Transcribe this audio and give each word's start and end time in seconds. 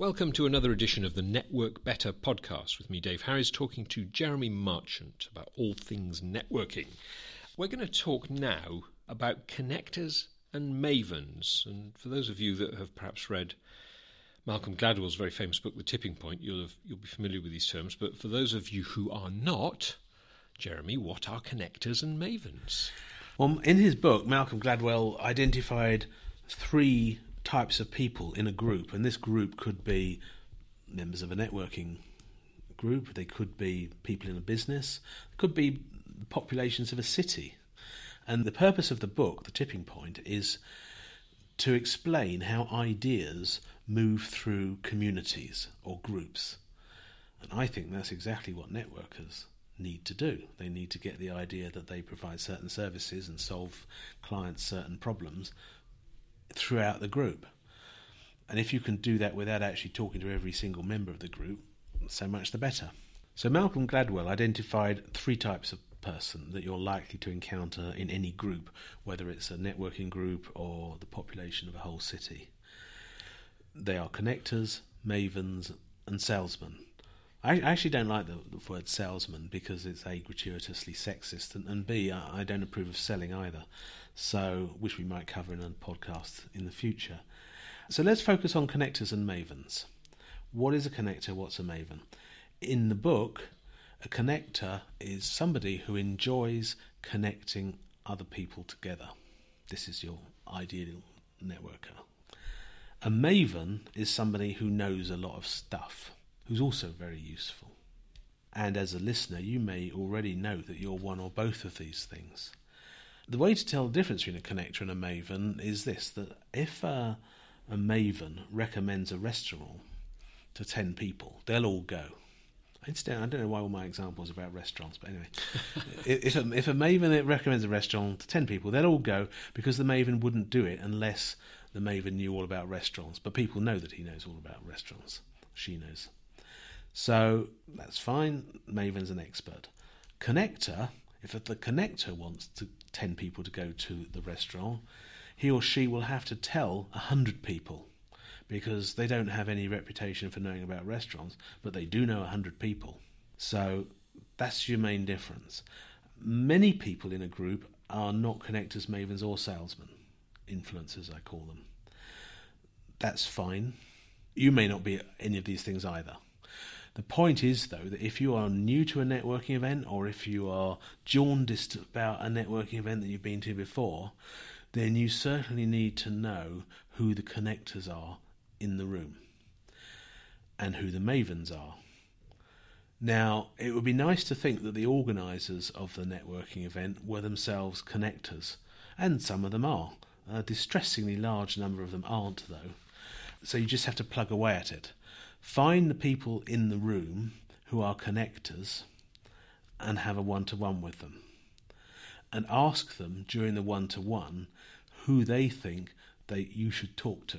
Welcome 0.00 0.32
to 0.32 0.46
another 0.46 0.72
edition 0.72 1.04
of 1.04 1.12
the 1.12 1.20
Network 1.20 1.84
Better 1.84 2.10
podcast 2.10 2.78
with 2.78 2.88
me, 2.88 3.00
Dave 3.00 3.20
Harris, 3.20 3.50
talking 3.50 3.84
to 3.84 4.06
Jeremy 4.06 4.48
Marchant 4.48 5.28
about 5.30 5.50
all 5.58 5.74
things 5.74 6.22
networking. 6.22 6.86
We're 7.58 7.66
going 7.66 7.86
to 7.86 8.00
talk 8.00 8.30
now 8.30 8.84
about 9.06 9.46
connectors 9.46 10.28
and 10.54 10.82
mavens. 10.82 11.66
And 11.66 11.92
for 11.98 12.08
those 12.08 12.30
of 12.30 12.40
you 12.40 12.56
that 12.56 12.76
have 12.76 12.94
perhaps 12.94 13.28
read 13.28 13.56
Malcolm 14.46 14.74
Gladwell's 14.74 15.16
very 15.16 15.30
famous 15.30 15.60
book, 15.60 15.76
The 15.76 15.82
Tipping 15.82 16.14
Point, 16.14 16.40
you'll, 16.40 16.62
have, 16.62 16.76
you'll 16.82 16.96
be 16.96 17.06
familiar 17.06 17.42
with 17.42 17.52
these 17.52 17.68
terms. 17.68 17.94
But 17.94 18.16
for 18.16 18.28
those 18.28 18.54
of 18.54 18.70
you 18.70 18.84
who 18.84 19.10
are 19.10 19.30
not, 19.30 19.96
Jeremy, 20.56 20.96
what 20.96 21.28
are 21.28 21.42
connectors 21.42 22.02
and 22.02 22.18
mavens? 22.18 22.90
Well, 23.36 23.58
in 23.64 23.76
his 23.76 23.96
book, 23.96 24.26
Malcolm 24.26 24.60
Gladwell 24.60 25.20
identified 25.20 26.06
three 26.48 27.20
types 27.50 27.80
of 27.80 27.90
people 27.90 28.32
in 28.34 28.46
a 28.46 28.52
group, 28.52 28.92
and 28.92 29.04
this 29.04 29.16
group 29.16 29.56
could 29.56 29.82
be 29.82 30.20
members 30.86 31.20
of 31.20 31.32
a 31.32 31.34
networking 31.34 31.96
group, 32.76 33.12
they 33.14 33.24
could 33.24 33.58
be 33.58 33.90
people 34.04 34.30
in 34.30 34.36
a 34.36 34.40
business, 34.40 35.00
it 35.32 35.36
could 35.36 35.52
be 35.52 35.82
populations 36.28 36.92
of 36.92 36.98
a 37.00 37.02
city. 37.02 37.56
And 38.24 38.44
the 38.44 38.52
purpose 38.52 38.92
of 38.92 39.00
the 39.00 39.08
book, 39.08 39.42
The 39.42 39.50
Tipping 39.50 39.82
Point, 39.82 40.20
is 40.24 40.58
to 41.58 41.74
explain 41.74 42.42
how 42.42 42.68
ideas 42.72 43.60
move 43.88 44.28
through 44.30 44.78
communities 44.84 45.66
or 45.82 45.98
groups. 46.04 46.56
And 47.42 47.50
I 47.52 47.66
think 47.66 47.90
that's 47.90 48.12
exactly 48.12 48.52
what 48.52 48.72
networkers 48.72 49.46
need 49.76 50.04
to 50.04 50.14
do. 50.14 50.42
They 50.58 50.68
need 50.68 50.90
to 50.90 50.98
get 51.00 51.18
the 51.18 51.30
idea 51.30 51.68
that 51.70 51.88
they 51.88 52.00
provide 52.00 52.38
certain 52.38 52.68
services 52.68 53.28
and 53.28 53.40
solve 53.40 53.88
clients' 54.22 54.62
certain 54.62 54.98
problems 54.98 55.50
throughout 56.54 57.00
the 57.00 57.08
group. 57.08 57.46
And 58.48 58.58
if 58.58 58.72
you 58.72 58.80
can 58.80 58.96
do 58.96 59.18
that 59.18 59.34
without 59.34 59.62
actually 59.62 59.90
talking 59.90 60.20
to 60.22 60.32
every 60.32 60.52
single 60.52 60.82
member 60.82 61.10
of 61.10 61.20
the 61.20 61.28
group, 61.28 61.60
so 62.08 62.26
much 62.26 62.50
the 62.50 62.58
better. 62.58 62.90
So 63.34 63.48
Malcolm 63.48 63.86
Gladwell 63.86 64.26
identified 64.26 65.14
three 65.14 65.36
types 65.36 65.72
of 65.72 65.78
person 66.00 66.48
that 66.52 66.64
you're 66.64 66.78
likely 66.78 67.18
to 67.18 67.30
encounter 67.30 67.92
in 67.96 68.10
any 68.10 68.32
group, 68.32 68.70
whether 69.04 69.30
it's 69.30 69.50
a 69.50 69.56
networking 69.56 70.08
group 70.10 70.46
or 70.54 70.96
the 70.98 71.06
population 71.06 71.68
of 71.68 71.74
a 71.74 71.80
whole 71.80 72.00
city. 72.00 72.50
They 73.74 73.96
are 73.96 74.08
connectors, 74.08 74.80
mavens, 75.06 75.72
and 76.06 76.20
salesmen. 76.20 76.78
I 77.42 77.58
actually 77.60 77.90
don't 77.90 78.08
like 78.08 78.26
the, 78.26 78.36
the 78.50 78.70
word 78.70 78.86
salesman 78.86 79.48
because 79.50 79.86
it's 79.86 80.04
a 80.04 80.18
gratuitously 80.18 80.92
sexist, 80.92 81.54
and, 81.54 81.66
and 81.66 81.86
b 81.86 82.12
I 82.12 82.44
don't 82.44 82.62
approve 82.62 82.88
of 82.88 82.98
selling 82.98 83.32
either. 83.32 83.64
So, 84.14 84.72
which 84.78 84.98
we 84.98 85.04
might 85.04 85.26
cover 85.26 85.54
in 85.54 85.62
a 85.62 85.70
podcast 85.70 86.42
in 86.52 86.66
the 86.66 86.70
future. 86.70 87.20
So 87.88 88.02
let's 88.02 88.20
focus 88.20 88.54
on 88.54 88.66
connectors 88.66 89.10
and 89.10 89.26
mavens. 89.26 89.86
What 90.52 90.74
is 90.74 90.84
a 90.84 90.90
connector? 90.90 91.30
What's 91.30 91.58
a 91.58 91.62
maven? 91.62 92.00
In 92.60 92.90
the 92.90 92.94
book, 92.94 93.48
a 94.04 94.08
connector 94.08 94.82
is 95.00 95.24
somebody 95.24 95.78
who 95.78 95.96
enjoys 95.96 96.76
connecting 97.00 97.78
other 98.04 98.24
people 98.24 98.64
together. 98.64 99.08
This 99.70 99.88
is 99.88 100.04
your 100.04 100.18
ideal 100.52 101.02
networker. 101.42 101.96
A 103.00 103.08
maven 103.08 103.80
is 103.94 104.10
somebody 104.10 104.52
who 104.52 104.66
knows 104.66 105.08
a 105.08 105.16
lot 105.16 105.38
of 105.38 105.46
stuff 105.46 106.10
who's 106.50 106.60
also 106.60 106.88
very 106.88 107.16
useful. 107.16 107.68
And 108.52 108.76
as 108.76 108.92
a 108.92 108.98
listener, 108.98 109.38
you 109.38 109.60
may 109.60 109.92
already 109.92 110.34
know 110.34 110.56
that 110.56 110.78
you're 110.78 110.98
one 110.98 111.20
or 111.20 111.30
both 111.30 111.64
of 111.64 111.78
these 111.78 112.06
things. 112.10 112.50
The 113.28 113.38
way 113.38 113.54
to 113.54 113.64
tell 113.64 113.86
the 113.86 113.92
difference 113.92 114.24
between 114.24 114.40
a 114.40 114.42
connector 114.42 114.80
and 114.80 114.90
a 114.90 114.96
maven 114.96 115.62
is 115.62 115.84
this 115.84 116.10
that 116.10 116.36
if 116.52 116.82
a, 116.82 117.16
a 117.70 117.76
maven 117.76 118.40
recommends 118.50 119.12
a 119.12 119.18
restaurant 119.18 119.80
to 120.54 120.64
10 120.64 120.94
people, 120.94 121.40
they'll 121.46 121.64
all 121.64 121.82
go. 121.82 122.02
Instead, 122.84 123.18
I 123.18 123.26
don't 123.26 123.42
know 123.42 123.48
why 123.48 123.60
all 123.60 123.68
my 123.68 123.84
examples 123.84 124.30
are 124.30 124.32
about 124.32 124.52
restaurants, 124.52 124.98
but 124.98 125.10
anyway, 125.10 125.28
if, 126.04 126.34
a, 126.34 126.52
if 126.52 126.66
a 126.66 126.72
maven 126.72 127.24
recommends 127.28 127.62
a 127.62 127.68
restaurant 127.68 128.18
to 128.18 128.26
10 128.26 128.48
people, 128.48 128.72
they'll 128.72 128.86
all 128.86 128.98
go 128.98 129.28
because 129.54 129.78
the 129.78 129.84
maven 129.84 130.20
wouldn't 130.20 130.50
do 130.50 130.64
it 130.64 130.80
unless 130.82 131.36
the 131.74 131.80
maven 131.80 132.14
knew 132.14 132.34
all 132.34 132.42
about 132.42 132.68
restaurants. 132.68 133.20
But 133.20 133.34
people 133.34 133.60
know 133.60 133.78
that 133.78 133.92
he 133.92 134.02
knows 134.02 134.26
all 134.26 134.36
about 134.36 134.66
restaurants. 134.66 135.20
She 135.54 135.76
knows. 135.76 136.08
So 136.92 137.48
that's 137.74 137.98
fine. 137.98 138.60
Maven's 138.66 139.10
an 139.10 139.18
expert. 139.18 139.68
Connector, 140.20 140.90
if 141.22 141.32
the 141.32 141.56
connector 141.56 142.16
wants 142.16 142.48
to, 142.56 142.68
10 142.92 143.14
people 143.14 143.44
to 143.44 143.50
go 143.50 143.72
to 143.78 144.06
the 144.12 144.20
restaurant, 144.22 144.80
he 145.36 145.50
or 145.50 145.62
she 145.62 145.86
will 145.86 146.02
have 146.02 146.24
to 146.26 146.34
tell 146.34 146.88
100 146.92 147.42
people 147.42 147.86
because 148.48 148.94
they 148.94 149.06
don't 149.06 149.28
have 149.28 149.48
any 149.48 149.68
reputation 149.68 150.28
for 150.28 150.40
knowing 150.40 150.64
about 150.64 150.84
restaurants, 150.84 151.36
but 151.62 151.72
they 151.72 151.84
do 151.84 152.04
know 152.04 152.18
100 152.20 152.58
people. 152.58 152.98
So 153.38 153.86
that's 154.36 154.68
your 154.68 154.78
main 154.78 155.04
difference. 155.04 155.62
Many 156.20 156.72
people 156.72 157.12
in 157.12 157.22
a 157.22 157.28
group 157.28 157.64
are 157.88 158.12
not 158.12 158.40
connectors, 158.40 158.86
mavens, 158.86 159.26
or 159.26 159.38
salesmen, 159.38 159.88
influencers, 160.48 161.14
I 161.14 161.20
call 161.20 161.40
them. 161.40 161.64
That's 162.98 163.24
fine. 163.24 163.72
You 164.34 164.52
may 164.52 164.68
not 164.68 164.84
be 164.84 165.00
any 165.18 165.38
of 165.38 165.44
these 165.44 165.62
things 165.62 165.84
either. 165.84 166.16
The 166.94 167.02
point 167.02 167.44
is, 167.44 167.68
though, 167.68 167.88
that 167.88 168.04
if 168.04 168.20
you 168.20 168.34
are 168.34 168.48
new 168.48 168.84
to 168.86 169.00
a 169.00 169.04
networking 169.04 169.54
event 169.54 169.86
or 169.88 170.06
if 170.06 170.26
you 170.26 170.50
are 170.50 170.78
jaundiced 171.04 171.76
about 171.76 172.20
a 172.20 172.28
networking 172.28 172.78
event 172.78 173.02
that 173.02 173.08
you've 173.08 173.22
been 173.22 173.40
to 173.42 173.54
before, 173.54 174.12
then 174.72 174.96
you 174.96 175.08
certainly 175.08 175.66
need 175.66 175.96
to 175.98 176.10
know 176.10 176.64
who 176.94 177.14
the 177.14 177.22
connectors 177.22 177.88
are 177.88 178.18
in 178.58 178.76
the 178.76 178.86
room 178.86 179.16
and 180.58 180.76
who 180.76 180.90
the 180.90 180.98
mavens 180.98 181.50
are. 181.56 181.74
Now, 183.00 183.48
it 183.56 183.74
would 183.74 183.84
be 183.84 183.94
nice 183.94 184.24
to 184.24 184.34
think 184.34 184.62
that 184.62 184.74
the 184.74 184.84
organisers 184.84 185.70
of 185.70 185.94
the 185.94 186.02
networking 186.02 186.66
event 186.66 186.98
were 187.06 187.22
themselves 187.22 187.80
connectors, 187.80 188.56
and 188.98 189.22
some 189.22 189.44
of 189.44 189.52
them 189.52 189.64
are. 189.64 189.92
A 190.30 190.42
distressingly 190.42 191.16
large 191.16 191.56
number 191.56 191.82
of 191.82 191.92
them 191.92 192.04
aren't, 192.06 192.46
though. 192.48 192.74
So 193.42 193.56
you 193.56 193.64
just 193.64 193.86
have 193.86 193.94
to 193.96 194.04
plug 194.04 194.30
away 194.30 194.52
at 194.54 194.70
it. 194.70 194.92
Find 195.40 195.90
the 195.90 195.94
people 195.94 196.42
in 196.46 196.68
the 196.68 196.76
room 196.76 197.32
who 197.66 197.80
are 197.80 197.94
connectors 197.94 198.82
and 199.78 199.98
have 199.98 200.16
a 200.16 200.22
one 200.22 200.44
to 200.46 200.56
one 200.56 200.80
with 200.80 200.98
them. 200.98 201.22
And 202.32 202.46
ask 202.48 202.96
them 202.96 203.24
during 203.26 203.54
the 203.54 203.62
one 203.62 203.88
to 203.88 204.00
one 204.00 204.46
who 205.04 205.24
they 205.24 205.48
think 205.48 205.94
that 206.28 206.56
you 206.56 206.70
should 206.70 206.96
talk 206.96 207.26
to. 207.28 207.38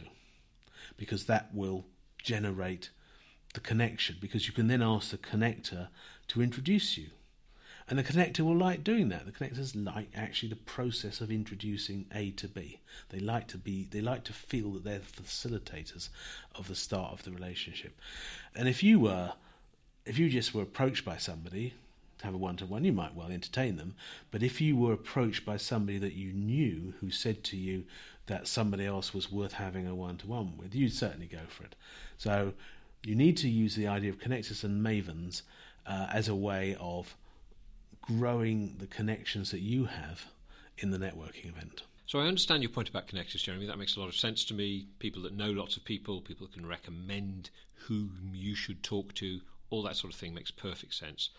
Because 0.97 1.25
that 1.25 1.53
will 1.53 1.85
generate 2.22 2.89
the 3.53 3.59
connection. 3.59 4.18
Because 4.19 4.47
you 4.47 4.53
can 4.53 4.68
then 4.68 4.81
ask 4.81 5.12
the 5.12 5.18
connector 5.18 5.88
to 6.29 6.41
introduce 6.41 6.97
you. 6.97 7.07
And 7.91 8.00
the 8.00 8.03
connector 8.06 8.40
will 8.40 8.56
like 8.56 8.85
doing 8.85 9.09
that. 9.09 9.25
The 9.25 9.34
connectors 9.34 9.74
like 9.75 10.07
actually 10.16 10.47
the 10.47 10.56
process 10.56 11.19
of 11.19 11.29
introducing 11.29 12.06
A 12.16 12.31
to 12.31 12.47
B. 12.47 12.79
They 13.09 13.19
like 13.19 13.50
to 13.50 13.57
be 13.57 13.85
they 13.91 14.00
like 14.00 14.24
to 14.24 14.34
feel 14.34 14.72
that 14.72 14.85
they're 14.85 15.00
the 15.00 15.24
facilitators 15.24 16.07
of 16.56 16.69
the 16.69 16.75
start 16.75 17.12
of 17.12 17.24
the 17.24 17.31
relationship. 17.31 18.00
And 18.56 18.69
if 18.69 18.81
you 18.81 19.01
were 19.01 19.34
if 20.06 20.18
you 20.18 20.30
just 20.30 20.53
were 20.53 20.62
approached 20.62 21.03
by 21.03 21.18
somebody 21.18 21.74
to 22.19 22.25
have 22.25 22.34
a 22.34 22.38
one 22.38 22.56
to 22.57 22.66
one, 22.66 22.85
you 22.85 22.94
might 22.94 23.13
well 23.13 23.30
entertain 23.30 23.75
them. 23.75 23.96
But 24.31 24.41
if 24.41 24.62
you 24.62 24.78
were 24.78 24.94
approached 24.94 25.44
by 25.44 25.57
somebody 25.57 25.97
that 25.97 26.13
you 26.13 26.31
knew 26.31 26.94
who 27.01 27.12
said 27.12 27.44
to 27.44 27.57
you 27.57 27.84
that 28.28 28.47
somebody 28.47 28.85
else 28.85 29.13
was 29.13 29.30
worth 29.30 29.51
having 29.51 29.85
a 29.85 29.94
one 29.94 30.16
to 30.19 30.28
one 30.28 30.53
with, 30.56 30.74
you'd 30.74 30.94
certainly 30.94 31.28
go 31.28 31.41
for 31.50 31.66
it. 31.66 31.75
So 32.18 32.53
you 33.03 33.16
need 33.16 33.35
to 33.35 33.50
use 33.50 33.75
the 33.75 33.88
idea 33.88 34.12
of 34.12 34.18
connectors 34.18 34.63
and 34.63 34.81
mavens 34.81 35.41
uh, 35.85 36.07
as 36.09 36.30
a 36.30 36.35
way 36.35 36.78
of 36.80 37.18
growing 38.01 38.75
the 38.79 38.88
connections 38.88 39.51
that 39.51 39.62
you 39.62 39.85
have 39.85 40.25
in 40.78 40.91
the 40.91 40.97
networking 40.97 41.50
event. 41.50 41.84
So 42.06 42.19
I 42.19 42.25
understand 42.25 42.62
your 42.62 42.72
point 42.72 42.89
about 42.89 43.07
connectors, 43.07 43.44
Jeremy. 43.44 43.67
That 43.67 43.78
makes 43.78 43.95
a 43.95 44.00
lot 44.00 44.09
of 44.09 44.16
sense 44.16 44.44
to 44.45 44.53
me. 44.53 44.88
People 45.00 45.22
that 45.22 45.34
know 45.34 45.51
lots 45.51 45.78
of 45.78 45.85
people, 45.85 46.19
people 46.19 46.47
that 46.47 46.53
can 46.53 46.66
recommend 46.66 47.50
whom 47.88 48.31
you 48.34 48.53
should 48.53 48.83
talk 48.83 49.13
to, 49.15 49.39
all 49.69 49.83
that 49.83 49.95
sort 49.95 50.13
of 50.13 50.19
thing 50.19 50.33
makes 50.33 50.51
perfect 50.51 50.94
sense. 50.94 51.30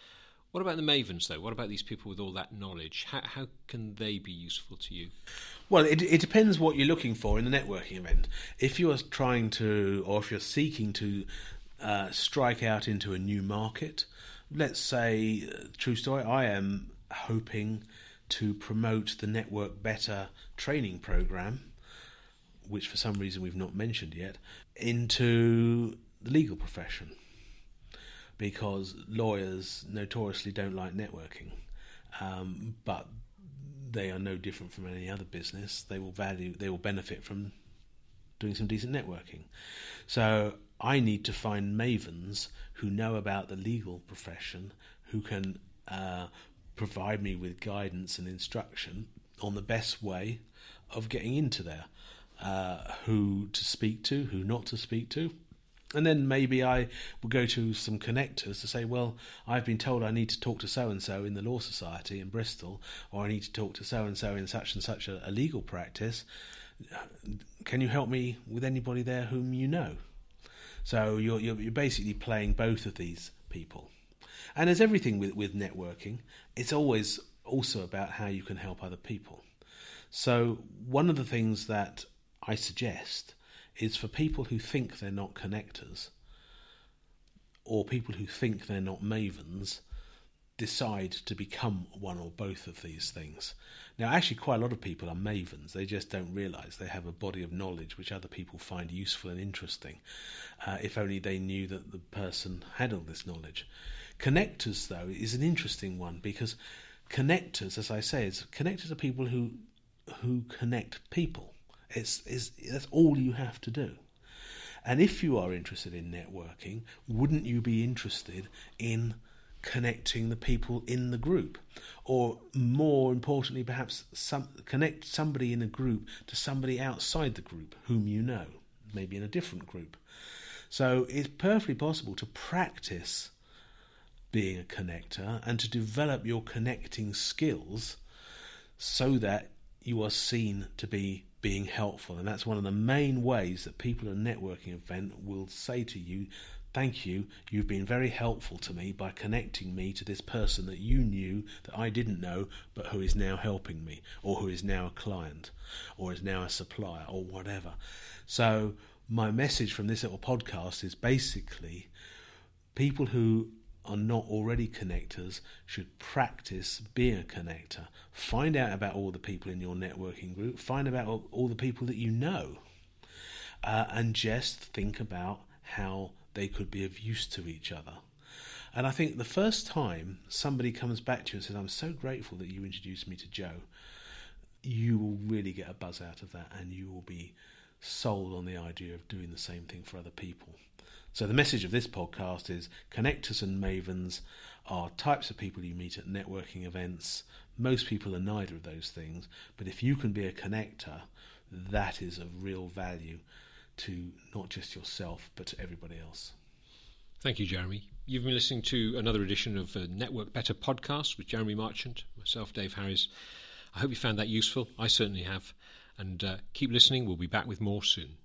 What 0.53 0.61
about 0.61 0.77
the 0.77 0.83
mavens, 0.83 1.29
though? 1.29 1.41
What 1.41 1.53
about 1.53 1.69
these 1.71 1.83
people 1.83 2.11
with 2.11 2.21
all 2.21 2.33
that 2.33 2.53
knowledge? 2.53 3.07
How, 3.11 3.23
how 3.23 3.47
can 3.69 3.95
they 3.95 4.19
be 4.19 4.33
useful 4.33 4.77
to 4.77 4.95
you? 4.95 5.09
Well, 5.71 5.85
it, 5.87 6.03
it 6.03 6.21
depends 6.21 6.59
what 6.59 6.77
you're 6.77 6.87
looking 6.87 7.15
for 7.15 7.39
in 7.39 7.45
the 7.45 7.51
networking 7.51 7.97
event. 7.97 8.29
If 8.59 8.79
you're 8.79 8.99
trying 8.99 9.51
to, 9.51 10.05
or 10.07 10.21
if 10.21 10.31
you're 10.31 10.41
seeking 10.41 10.93
to 10.95 11.25
uh, 11.83 12.11
strike 12.11 12.63
out 12.63 12.87
into 12.87 13.15
a 13.15 13.19
new 13.19 13.41
market, 13.41 14.05
let's 14.55 14.81
say, 14.81 15.49
uh, 15.51 15.65
true 15.77 15.97
story, 15.97 16.23
I 16.23 16.47
am 16.47 16.91
hoping 17.11 17.85
to 18.31 18.55
promote 18.55 19.17
the 19.19 19.27
Network 19.27 19.83
Better 19.83 20.29
training 20.57 20.99
program, 20.99 21.73
which 22.69 22.89
for 22.89 22.97
some 22.97 23.15
reason 23.15 23.43
we've 23.43 23.57
not 23.57 23.75
mentioned 23.75 24.15
yet, 24.15 24.39
into 24.77 25.97
the 26.23 26.31
legal 26.31 26.57
profession. 26.57 27.11
Because 28.39 28.95
lawyers 29.09 29.85
notoriously 29.89 30.53
don't 30.53 30.75
like 30.75 30.95
networking, 30.97 31.53
um, 32.21 32.75
but 32.85 33.07
they 33.91 34.11
are 34.11 34.19
no 34.19 34.37
different 34.37 34.73
from 34.73 34.87
any 34.87 35.09
other 35.09 35.25
business. 35.25 35.83
They 35.83 35.99
will 35.99 36.11
value, 36.11 36.55
they 36.57 36.69
will 36.69 36.79
benefit 36.79 37.23
from 37.23 37.53
doing 38.41 38.55
some 38.55 38.67
decent 38.67 38.93
networking. 38.93 39.45
So 40.07 40.55
I 40.83 40.99
need 40.99 41.25
to 41.27 41.33
find 41.33 41.79
mavens 41.79 42.49
who 42.75 42.91
know 42.91 43.15
about 43.15 43.49
the 43.49 43.57
legal 43.57 44.01
profession, 44.01 44.73
who 45.11 45.21
can 45.21 45.61
uh, 45.87 46.27
provide 46.75 47.23
me 47.23 47.37
with 47.37 47.61
guidance 47.61 48.19
and 48.19 48.27
instruction 48.27 49.07
on 49.41 49.55
the 49.55 49.63
best 49.63 50.03
way 50.03 50.41
of 50.91 51.09
getting 51.09 51.37
into 51.37 51.63
there, 51.63 51.85
uh, 52.43 52.79
who 53.05 53.49
to 53.53 53.65
speak 53.65 54.03
to, 54.05 54.25
who 54.25 54.43
not 54.43 54.67
to 54.67 54.77
speak 54.77 55.09
to. 55.11 55.31
And 55.95 56.07
then 56.07 56.27
maybe 56.27 56.65
I 56.65 56.89
will 57.23 57.29
go 57.29 57.45
to 57.47 57.75
some 57.75 57.99
connectors 57.99 58.61
to 58.63 58.67
say, 58.67 58.85
well, 58.85 59.17
I've 59.47 59.67
been 59.67 59.79
told 59.79 60.03
I 60.03 60.11
need 60.11 60.31
to 60.31 60.41
talk 60.41 60.61
to 60.61 60.69
so 60.69 60.89
and 60.89 61.03
so 61.03 61.25
in 61.25 61.35
the 61.35 61.43
Law 61.43 61.59
Society 61.59 62.19
in 62.19 62.29
Bristol, 62.29 62.81
or 63.11 63.25
I 63.25 63.29
need 63.29 63.43
to 63.43 63.53
talk 63.53 63.75
to 63.75 63.85
so 63.85 64.07
and 64.07 64.17
so 64.17 64.35
in 64.35 64.47
such 64.47 64.75
and 64.75 64.83
such 64.83 65.07
a, 65.07 65.21
a 65.29 65.31
legal 65.31 65.61
practice. 65.61 66.25
Can 67.65 67.81
you 67.81 67.89
help 67.89 68.09
me 68.09 68.39
with 68.51 68.65
anybody 68.65 69.03
there 69.03 69.25
whom 69.25 69.53
you 69.53 69.69
know? 69.69 69.97
So 70.85 71.17
you're, 71.17 71.41
you're, 71.41 71.61
you're 71.61 71.73
basically 71.73 72.15
playing 72.15 72.55
both 72.55 72.87
of 72.87 72.95
these 72.97 73.31
people. 73.49 73.91
And 74.57 74.69
as 74.69 74.81
everything 74.81 75.19
with, 75.19 75.35
with 75.35 75.55
networking, 75.55 76.19
it's 76.57 76.73
always 76.73 77.21
also 77.45 77.83
about 77.85 78.11
how 78.11 78.27
you 78.27 78.43
can 78.43 78.57
help 78.57 78.83
other 78.83 78.97
people. 78.97 79.45
So 80.11 80.59
one 80.87 81.09
of 81.09 81.17
the 81.17 81.25
things 81.25 81.67
that 81.69 82.05
I 82.47 82.55
suggest 82.55 83.35
is 83.77 83.97
for 83.97 84.09
people 84.09 84.45
who 84.45 84.59
think 84.59 84.99
they're 84.99 85.11
not 85.11 85.35
connectors 85.35 86.11
or 87.65 87.85
people 87.85 88.15
who 88.15 88.27
think 88.27 88.67
they're 88.67 88.81
not 88.81 89.03
mavens 89.03 89.81
decide 90.57 91.13
to 91.13 91.35
become 91.35 91.87
one 91.99 92.19
or 92.19 92.31
both 92.31 92.67
of 92.67 92.83
these 92.83 93.11
things. 93.11 93.55
Now, 93.99 94.11
actually, 94.11 94.37
quite 94.37 94.57
a 94.57 94.59
lot 94.59 94.73
of 94.73 94.81
people 94.81 95.09
are 95.09 95.15
mavens. 95.15 95.73
They 95.73 95.87
just 95.87 96.11
don't 96.11 96.35
realize 96.35 96.77
they 96.77 96.87
have 96.87 97.07
a 97.07 97.13
body 97.13 97.43
of 97.43 97.53
knowledge 97.53 97.97
which 97.97 98.13
other 98.13 98.29
people 98.29 98.59
find 98.59 98.91
useful 98.91 99.31
and 99.31 99.41
interesting, 99.41 100.01
uh, 100.67 100.79
if 100.83 100.99
only 100.99 101.19
they 101.19 101.39
knew 101.39 101.67
that 101.69 101.91
the 101.91 101.99
person 101.99 102.65
had 102.75 102.93
all 102.93 103.01
this 103.01 103.27
knowledge. 103.27 103.67
Connectors, 104.19 104.89
though, 104.89 105.09
is 105.09 105.35
an 105.35 105.43
interesting 105.43 105.99
one 105.99 106.21
because 106.23 106.57
connectors, 107.09 107.79
as 107.79 107.91
I 107.91 108.01
say, 108.01 108.27
is 108.27 108.47
connectors 108.53 108.91
are 108.91 108.97
people 108.97 109.27
who 109.27 109.51
who 110.21 110.43
connect 110.43 111.09
people. 111.11 111.55
It's, 111.91 112.23
it's 112.27 112.51
that's 112.71 112.89
all 112.91 113.19
you 113.19 113.33
have 113.33 113.61
to 113.63 113.71
do. 113.71 113.97
And 114.85 115.01
if 115.01 115.23
you 115.23 115.39
are 115.39 115.53
interested 115.53 115.95
in 115.95 116.11
networking, 116.11 116.83
wouldn't 117.09 117.47
you 117.47 117.61
be 117.61 117.85
interested 117.85 118.49
in 118.79 119.15
connecting 119.63 120.29
the 120.29 120.37
people 120.37 120.83
in 120.87 121.11
the 121.11 121.19
group, 121.19 121.59
or 122.05 122.39
more 122.55 123.13
importantly, 123.13 123.65
perhaps 123.65 124.05
some, 124.13 124.49
connect 124.67 125.05
somebody 125.05 125.53
in 125.53 125.63
a 125.63 125.67
group 125.67 126.07
to 126.27 126.37
somebody 126.37 126.81
outside 126.81 127.35
the 127.35 127.41
group 127.41 127.75
whom 127.85 128.07
you 128.07 128.23
know, 128.23 128.47
maybe 128.93 129.17
in 129.17 129.23
a 129.23 129.29
different 129.29 129.67
group. 129.67 129.97
So 130.69 131.07
it's 131.09 131.29
perfectly 131.29 131.75
possible 131.75 132.15
to 132.17 132.27
practice 132.27 133.31
being 134.33 134.59
a 134.59 134.65
connector 134.65 135.41
and 135.47 135.61
to 135.61 135.71
develop 135.71 136.25
your 136.25 136.43
connecting 136.43 137.15
skills 137.15 137.99
so 138.79 139.19
that 139.19 139.51
you 139.83 140.03
are 140.03 140.11
seen 140.11 140.67
to 140.79 140.87
be 140.87 141.25
being 141.43 141.67
helpful. 141.67 142.17
And 142.17 142.27
that's 142.27 142.47
one 142.47 142.57
of 142.57 142.63
the 142.63 142.71
main 142.71 143.23
ways 143.23 143.65
that 143.65 143.77
people 143.77 144.09
at 144.09 144.15
a 144.15 144.17
networking 144.17 144.73
event 144.75 145.13
will 145.23 145.49
say 145.49 145.85
to 145.85 145.99
you, 145.99 146.27
Thank 146.75 147.05
you, 147.05 147.27
you've 147.51 147.67
been 147.67 147.85
very 147.85 148.09
helpful 148.09 148.57
to 148.59 148.73
me 148.73 148.93
by 148.93 149.11
connecting 149.11 149.75
me 149.75 149.93
to 149.93 150.07
this 150.07 150.23
person 150.23 150.65
that 150.67 150.79
you 150.79 150.99
knew 150.99 151.45
that 151.65 151.79
I 151.79 151.91
didn't 151.91 152.19
know, 152.19 152.49
but 152.75 152.87
who 152.87 153.03
is 153.03 153.15
now 153.15 153.37
helping 153.37 153.85
me, 153.85 154.01
or 154.23 154.37
who 154.37 154.49
is 154.49 154.65
now 154.65 154.87
a 154.87 154.99
client, 154.99 155.51
or 155.99 156.15
is 156.15 156.23
now 156.23 156.43
a 156.45 156.49
supplier, 156.49 157.05
or 157.09 157.25
whatever. 157.25 157.75
So, 158.25 158.73
my 159.07 159.31
message 159.31 159.75
from 159.75 159.87
this 159.87 160.03
little 160.03 160.19
podcast 160.19 160.83
is 160.83 160.95
basically 160.95 161.89
people 162.75 163.05
who 163.05 163.49
are 163.85 163.97
not 163.97 164.25
already 164.31 164.67
connectors 164.67 165.41
should 165.67 165.99
practice 165.99 166.81
being 166.95 167.19
a 167.19 167.23
connector. 167.23 167.87
Find 168.13 168.57
out 168.57 168.73
about 168.73 168.95
all 168.95 169.11
the 169.11 169.19
people 169.19 169.53
in 169.53 169.61
your 169.61 169.75
networking 169.75 170.35
group, 170.35 170.59
find 170.59 170.89
about 170.89 171.25
all, 171.33 171.49
the 171.49 171.55
people 171.55 171.87
that 171.89 171.97
you 171.97 172.11
know, 172.11 172.57
uh, 173.63 173.85
and 173.91 174.15
just 174.15 174.59
think 174.73 175.01
about 175.01 175.41
how 175.63 176.13
they 176.35 176.49
could 176.49 176.71
be 176.71 176.85
of 176.85 176.99
use 176.99 177.27
to 177.29 177.47
each 177.47 177.73
other. 177.73 177.95
And 178.75 178.87
I 178.87 178.91
think 178.91 179.19
the 179.19 179.25
first 179.25 179.67
time 179.67 180.19
somebody 180.29 180.73
comes 180.73 181.01
back 181.01 181.27
to 181.27 181.33
you 181.33 181.37
and 181.37 181.45
says, 181.45 181.57
I'm 181.57 181.69
so 181.69 181.93
grateful 181.93 182.39
that 182.39 182.49
you 182.49 182.65
introduced 182.65 183.07
me 183.07 183.17
to 183.17 183.31
Joe, 183.31 183.61
you 184.63 184.97
will 184.97 185.19
really 185.27 185.53
get 185.53 185.69
a 185.69 185.75
buzz 185.75 186.01
out 186.01 186.23
of 186.23 186.33
that 186.33 186.51
and 186.59 186.73
you 186.73 186.91
will 186.91 187.03
be 187.03 187.33
sold 187.81 188.33
on 188.33 188.47
the 188.47 188.57
idea 188.57 188.95
of 188.95 189.07
doing 189.09 189.31
the 189.31 189.39
same 189.39 189.65
thing 189.65 189.83
for 189.83 189.99
other 189.99 190.11
people. 190.11 190.55
So 191.13 191.27
the 191.27 191.35
message 191.35 191.65
of 191.65 191.71
this 191.71 191.87
podcast 191.87 192.49
is 192.49 192.71
connectors 192.91 193.43
and 193.43 193.63
mavens 193.63 194.21
are 194.67 194.89
types 194.97 195.29
of 195.29 195.37
people 195.37 195.63
you 195.63 195.75
meet 195.75 195.99
at 195.99 196.07
networking 196.07 196.65
events. 196.65 197.25
Most 197.59 197.87
people 197.87 198.17
are 198.17 198.21
neither 198.21 198.55
of 198.55 198.63
those 198.63 198.91
things, 198.95 199.29
but 199.59 199.67
if 199.67 199.83
you 199.83 199.97
can 199.97 200.13
be 200.13 200.27
a 200.27 200.33
connector, 200.33 201.03
that 201.51 202.01
is 202.01 202.17
of 202.17 202.43
real 202.43 202.69
value 202.69 203.19
to 203.87 204.13
not 204.35 204.49
just 204.49 204.77
yourself, 204.77 205.31
but 205.35 205.47
to 205.47 205.61
everybody 205.61 205.97
else. 205.99 206.33
Thank 207.21 207.39
you, 207.39 207.47
Jeremy. 207.47 207.83
You've 208.07 208.25
been 208.25 208.35
listening 208.35 208.63
to 208.63 208.97
another 208.97 209.23
edition 209.23 209.57
of 209.57 209.73
the 209.73 209.89
Network 209.89 210.33
Better 210.33 210.55
podcast 210.55 211.19
with 211.19 211.27
Jeremy 211.27 211.55
Marchant, 211.55 212.05
myself, 212.19 212.53
Dave 212.53 212.75
Harris. 212.75 213.09
I 213.75 213.81
hope 213.81 213.91
you 213.91 213.97
found 213.97 214.19
that 214.19 214.29
useful. 214.29 214.69
I 214.79 214.87
certainly 214.87 215.23
have. 215.23 215.53
And 215.99 216.23
uh, 216.23 216.37
keep 216.53 216.71
listening. 216.71 217.07
We'll 217.07 217.17
be 217.17 217.27
back 217.27 217.47
with 217.47 217.61
more 217.61 217.83
soon. 217.83 218.17